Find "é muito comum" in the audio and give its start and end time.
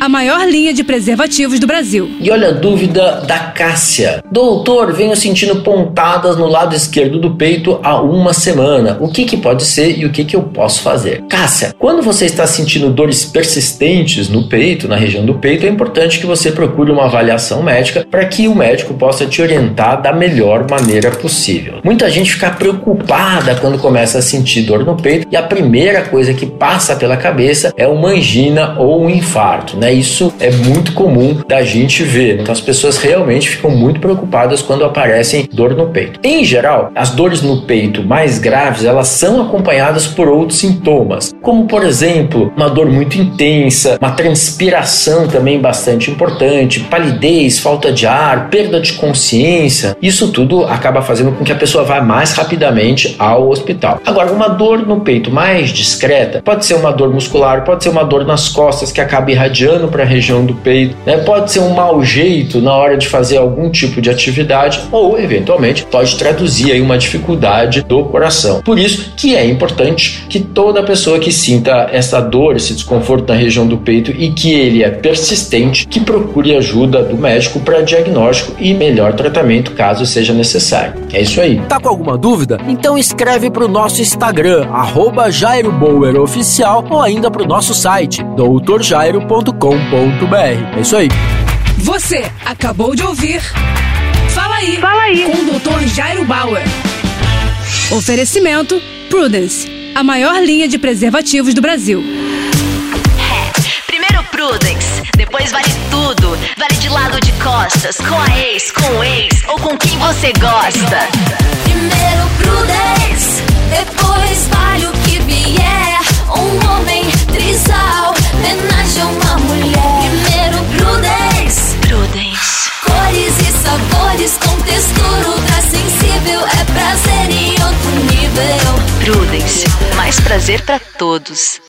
30.40-31.38